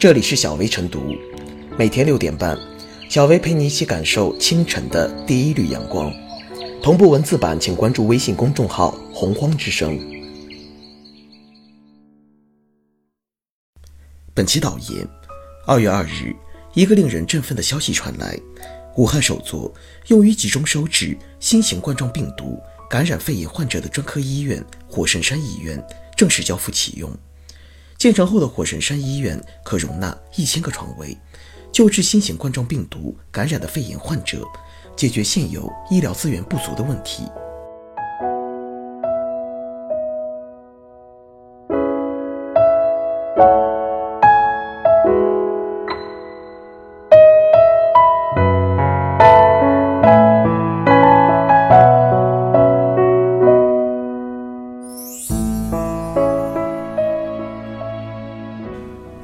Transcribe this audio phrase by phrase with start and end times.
[0.00, 1.14] 这里是小薇晨读，
[1.78, 2.58] 每天六点半，
[3.10, 6.10] 小薇陪你一起感受清晨的第一缕阳光。
[6.82, 10.00] 同步文字版，请关注微信公众号“洪荒之声”。
[14.32, 15.06] 本期导言：
[15.66, 16.34] 二月二日，
[16.72, 18.40] 一个令人振奋的消息传来，
[18.96, 19.70] 武汉首座
[20.06, 22.58] 用于集中收治新型冠状病毒
[22.88, 25.78] 感染肺炎患者的专科医院——火神山医院
[26.16, 27.14] 正式交付启用。
[28.00, 31.14] 建成后的火神山医院可容纳一千个床位，
[31.70, 34.42] 救治新型冠状病毒感染的肺炎患者，
[34.96, 37.24] 解决现有医疗资源不足的问题。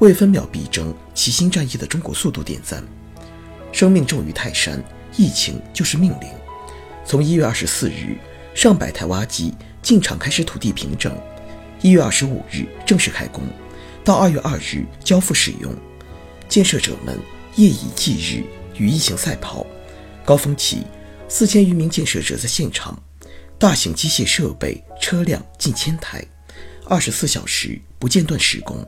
[0.07, 2.81] 为分秒必争、齐心战役的中国速度点赞。
[3.73, 4.81] 生命重于泰山，
[5.17, 6.29] 疫情就是命令。
[7.05, 8.17] 从一月二十四日，
[8.55, 11.11] 上百台挖机进场开始土地平整；
[11.81, 13.43] 一月二十五日正式开工，
[14.05, 15.75] 到二月二日交付使用。
[16.47, 17.19] 建设者们
[17.57, 18.45] 夜以继日
[18.81, 19.67] 与疫情赛跑。
[20.23, 20.83] 高峰期，
[21.27, 22.97] 四千余名建设者在现场，
[23.59, 26.23] 大型机械设备、车辆近千台，
[26.85, 28.87] 二十四小时不间断施工。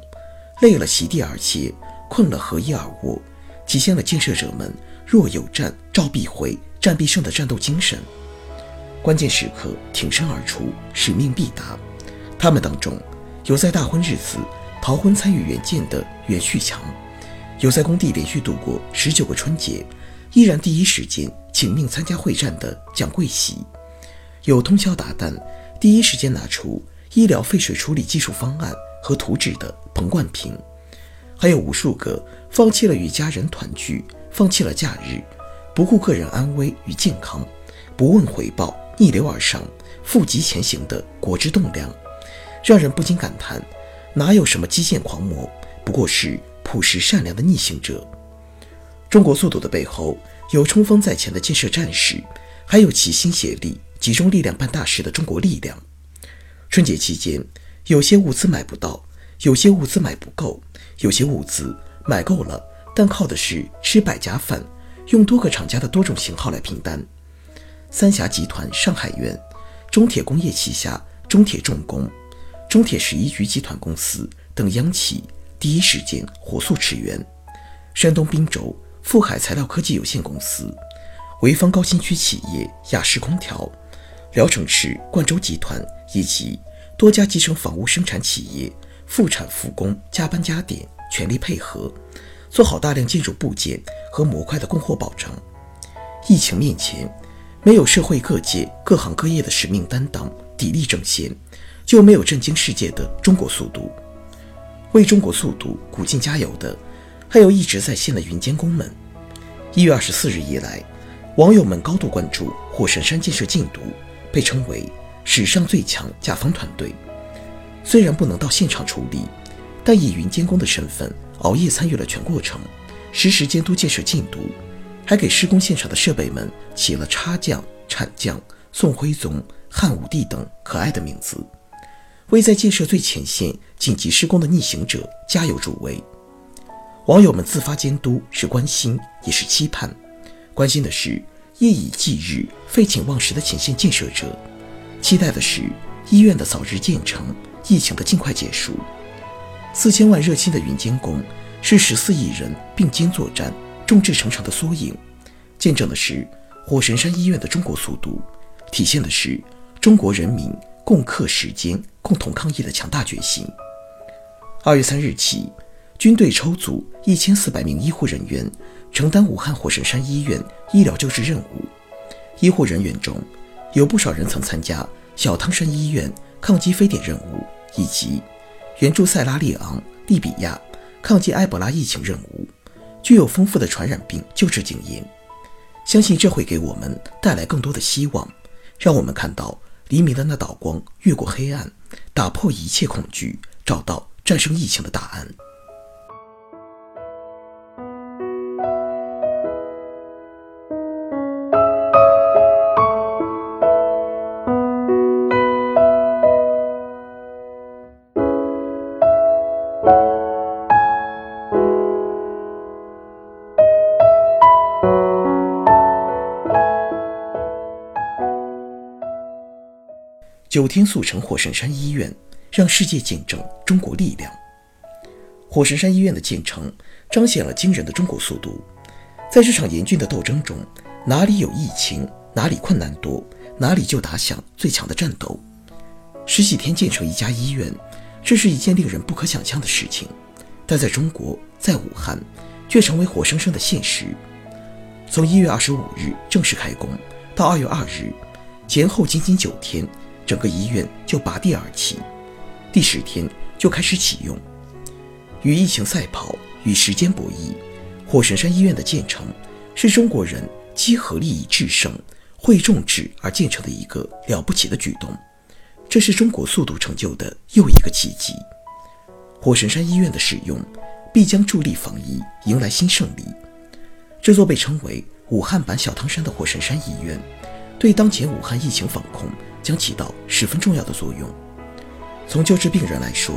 [0.62, 1.74] 累了席地而歇，
[2.10, 3.22] 困了合衣而卧，
[3.66, 4.74] 体现了建设者们
[5.06, 8.00] 若有战召必回、战必胜的战斗精神。
[9.02, 11.78] 关键时刻挺身而出，使命必达。
[12.38, 13.00] 他们当中，
[13.46, 14.38] 有在大婚日子
[14.82, 16.82] 逃婚参与援建的袁旭强，
[17.60, 19.86] 有在工地连续度过十九个春节，
[20.34, 23.60] 依然第一时间请命参加会战的蒋桂喜，
[24.44, 25.34] 有通宵达旦，
[25.80, 28.74] 第一时间拿出医疗废水处理技术方案。
[29.02, 30.58] 和图纸的彭冠平，
[31.38, 35.22] 还有无数个放弃了与家人团聚、放弃了假日、
[35.74, 37.48] 不顾个人安危与健康、
[37.96, 39.64] 不问回报、逆流而上、
[40.04, 41.94] 负极前行的国之栋梁，
[42.64, 43.62] 让人不禁感叹：
[44.14, 45.50] 哪有什么基建狂魔，
[45.86, 48.06] 不过是朴实善良的逆行者。
[49.10, 50.18] 中国速度的背后，
[50.52, 52.22] 有冲锋在前的建设战士，
[52.66, 55.78] 还有齐心协力、集中力量办大事的中国力量。
[56.70, 57.44] 春节期间。
[57.88, 59.04] 有些物资买不到，
[59.42, 60.62] 有些物资买不够，
[61.00, 61.76] 有些物资
[62.06, 62.64] 买够了，
[62.96, 64.64] 但靠的是吃百家饭，
[65.08, 67.04] 用多个厂家的多种型号来拼单。
[67.90, 69.40] 三峡集团上海院、
[69.90, 72.08] 中铁工业旗下中铁重工、
[72.70, 75.24] 中铁十一局集团公司等央企
[75.58, 77.20] 第一时间火速驰援。
[77.96, 80.72] 山东滨州富海材料科技有限公司、
[81.42, 83.68] 潍坊高新区企业雅士空调、
[84.34, 86.60] 聊城市冠州集团以及。
[87.00, 88.70] 多家集成房屋生产企业
[89.08, 91.90] 复产复工，加班加点，全力配合，
[92.50, 95.32] 做好大量建筑部件和模块的供货保障。
[96.28, 97.10] 疫情面前，
[97.64, 101.34] 没有社会各界各行各业的使命担当、砥砺争先，
[101.86, 103.90] 就没有震惊世界的中国速度。
[104.92, 106.78] 为中国速度鼓劲加油的，
[107.30, 108.94] 还有一直在线的云监工们。
[109.74, 110.84] 一月二十四日以来，
[111.38, 113.80] 网友们高度关注火神山建设进度，
[114.34, 114.84] 被称为。
[115.32, 116.92] 史上最强甲方团队，
[117.84, 119.28] 虽然不能到现场处理，
[119.84, 122.60] 但以云监工的身份熬夜参与了全过程，
[123.12, 124.50] 实时监督建设进度，
[125.06, 128.42] 还给施工现场的设备们起了插匠、铲匠、
[128.72, 131.38] 宋徽宗、汉武帝等可爱的名字，
[132.30, 136.04] 为在建设最前线紧急施工的逆行者加油助威。
[137.06, 139.96] 网友们自发监督是关心，也是期盼，
[140.56, 141.22] 关心的是
[141.60, 144.36] 夜以继日、废寝忘食的前线建设者。
[145.02, 145.64] 期待的是
[146.10, 147.26] 医院的早日建成，
[147.68, 148.74] 疫情的尽快结束。
[149.74, 151.24] 四千万热心的云监工
[151.62, 153.54] 是十四亿人并肩作战、
[153.86, 154.96] 众志成城的缩影，
[155.58, 156.28] 见证的是
[156.66, 158.22] 火神山医院的中国速度，
[158.72, 159.40] 体现的是
[159.80, 163.48] 中国人民共克时艰、共同抗疫的强大决心。
[164.64, 165.50] 二月三日起，
[165.98, 168.50] 军队抽组一千四百名医护人员，
[168.92, 171.66] 承担武汉火神山医院医疗救治任务。
[172.40, 173.16] 医护人员中，
[173.74, 176.12] 有不少人曾参加小汤山医院
[176.42, 177.44] 抗击非典任务，
[177.76, 178.22] 以及
[178.80, 180.60] 援助塞拉利昂、利比亚
[181.02, 182.48] 抗击埃博拉疫情任务，
[183.04, 185.08] 具有丰富的传染病救治经验。
[185.86, 188.28] 相信这会给我们带来更多的希望，
[188.78, 191.72] 让我们看到黎明的那道光越过黑暗，
[192.14, 195.28] 打破一切恐惧，找到战胜疫情的答案。
[220.50, 222.12] 九天速成火神山医院，
[222.52, 224.32] 让世界见证中国力量。
[225.48, 226.74] 火神山医院的建成，
[227.12, 228.60] 彰显了惊人的中国速度。
[229.32, 230.58] 在这场严峻的斗争中，
[231.06, 233.24] 哪里有疫情，哪里困难多，
[233.60, 235.40] 哪里就打响最强的战斗。
[236.26, 237.72] 十几天建成一家医院，
[238.24, 240.08] 这是一件令人不可想象的事情，
[240.66, 242.20] 但在中国，在武汉，
[242.68, 244.06] 却成为活生生的现实。
[245.08, 246.90] 从一月二十五日正式开工
[247.36, 248.12] 到二月二日，
[248.68, 249.88] 前后仅仅九天，
[250.30, 251.98] 整个医院就拔地而起，
[252.72, 253.28] 第十天
[253.58, 254.38] 就开始启用。
[255.42, 257.56] 与疫情赛跑，与时间博弈，
[258.06, 259.26] 火神山医院的建成，
[259.74, 261.92] 是中国人集合利益制胜、
[262.38, 265.10] 会众志而建成的一个了不起的举动。
[265.90, 268.32] 这是中国速度成就的又一个奇迹。
[269.42, 270.64] 火神山医院的使用，
[271.12, 273.26] 必将助力防疫迎来新胜利。
[274.22, 277.20] 这座被称为武汉版小汤山的火神山医院，
[277.80, 279.28] 对当前武汉疫情防控
[279.64, 281.30] 将起到十分重要的作用。
[282.28, 283.36] 从救治病人来说，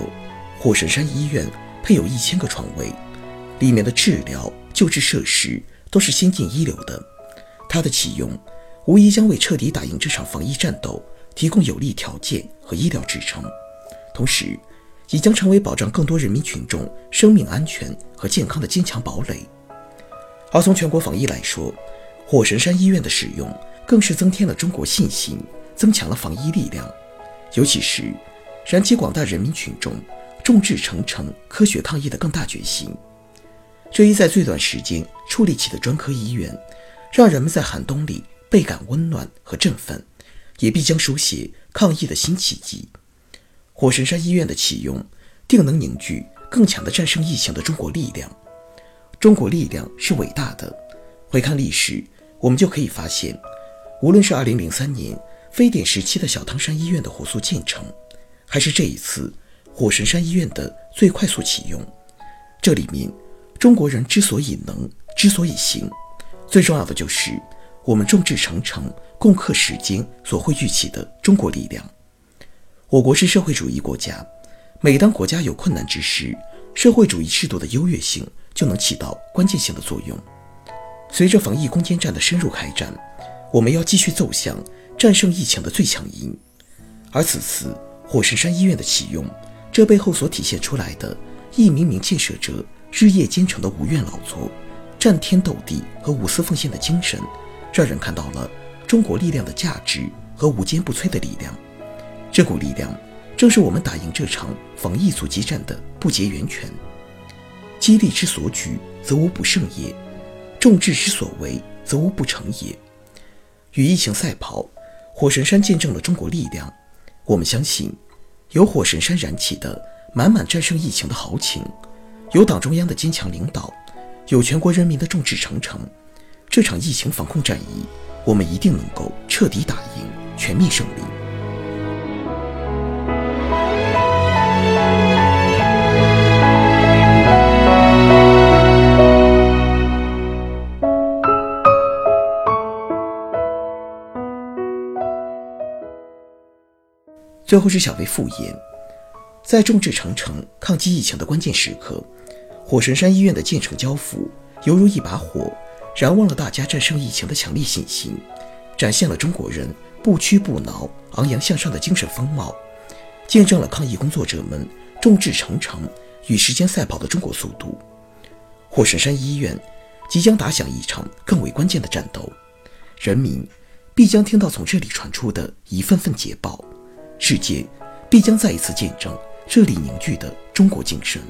[0.59, 1.47] 火神山医院。
[1.85, 2.93] 配有一千个床位，
[3.59, 5.61] 里面的治疗、救治设施
[5.91, 7.03] 都是先进一流的。
[7.69, 8.31] 它的启用，
[8.87, 11.05] 无疑将为彻底打赢这场防疫战斗
[11.35, 13.43] 提供有利条件和医疗支撑，
[14.15, 14.57] 同时，
[15.11, 19.45] 也将成为保障更多人民群众生命安全和健康的坚强堡垒。
[20.53, 21.75] 而从全国防疫来说，
[22.29, 23.53] 火神山医院的使用
[23.85, 25.37] 更是增添了中国信心，
[25.75, 26.89] 增强了防疫力量，
[27.55, 28.13] 尤其是
[28.67, 29.95] 燃起广大人民群众。
[30.45, 32.93] 众志成城、科学抗疫的更大决心。
[33.93, 36.53] 这一在最短时间矗立起的专科医院，
[37.13, 40.05] 让人们在寒冬里倍感温暖和振奋，
[40.59, 42.89] 也必将书写抗疫的新奇迹。
[43.73, 45.01] 火神山医院的启用，
[45.47, 48.29] 定能凝聚更强的战胜疫情的中国力量。
[49.21, 50.77] 中国力量是伟大的。
[51.29, 52.03] 回看历史，
[52.41, 53.41] 我们就可以发现，
[54.03, 55.17] 无论是2003年
[55.53, 57.85] 非典时期的小汤山医院的火速建成，
[58.47, 59.33] 还是这一次。
[59.75, 61.81] 火神山医院的最快速启用，
[62.61, 63.11] 这里面
[63.59, 65.91] 中国人之所以能，之所以行，
[66.47, 67.41] 最重要的就是
[67.83, 71.83] 我们众志成城、共克时艰所汇聚起的中国力量。
[72.91, 74.23] 我国是社会主义国家，
[74.83, 76.37] 每当国家有困难之时，
[76.75, 80.19] 社会主义制度的优越性就能起到关键性的作用。
[81.11, 82.93] 随着防疫攻坚战的深入开展，
[83.51, 84.63] 我们要继续奏响
[85.03, 86.33] 战胜疫情的最强音。
[87.11, 87.77] 而此次
[88.07, 89.29] 火神山医院的启用。
[89.73, 91.17] 这背后所体现出来的
[91.57, 94.49] 一名名建设者日夜兼程的无怨劳作、
[95.01, 97.19] 战天斗地和无私奉献的精神，
[97.73, 98.49] 让人看到了
[98.87, 101.53] 中国力量的价值和无坚不摧的力量。
[102.31, 102.97] 这股力量
[103.37, 106.71] 正是我们打赢这场防疫阻击战的不竭源泉。
[107.81, 109.93] 激励之所举，则无不胜也；
[110.61, 112.79] 众志之所为，则无不成也。
[113.73, 114.69] 与疫情赛跑，
[115.15, 116.73] 火神山见证了中国力量。
[117.25, 117.93] 我们相信。
[118.53, 119.83] 有火神山燃起的
[120.13, 121.65] 满满战胜疫情的豪情，
[122.33, 123.73] 有党中央的坚强领导，
[124.29, 125.81] 有全国人民的众志成城，
[126.51, 127.87] 这场疫情防控战役，
[128.27, 130.07] 我们一定能够彻底打赢，
[130.37, 131.12] 全面胜利。
[147.53, 148.57] 最后是小薇复言，
[149.45, 152.03] 在众志成城抗击疫情的关键时刻，
[152.65, 154.27] 火神山医院的建成交付，
[154.65, 155.53] 犹如一把火，
[155.95, 158.17] 燃旺了大家战胜疫情的强烈信心，
[158.75, 159.69] 展现了中国人
[160.03, 162.57] 不屈不挠、昂扬向上的精神风貌，
[163.29, 164.67] 见证了抗疫工作者们
[165.03, 165.87] 众志成城、
[166.29, 167.79] 与时间赛跑的中国速度。
[168.71, 169.55] 火神山医院
[170.09, 172.33] 即将打响一场更为关键的战斗，
[172.99, 173.47] 人民
[173.95, 176.59] 必将听到从这里传出的一份份捷报。
[177.25, 177.65] 世界
[178.11, 181.23] 必将再一次见证这里凝聚的中国精神。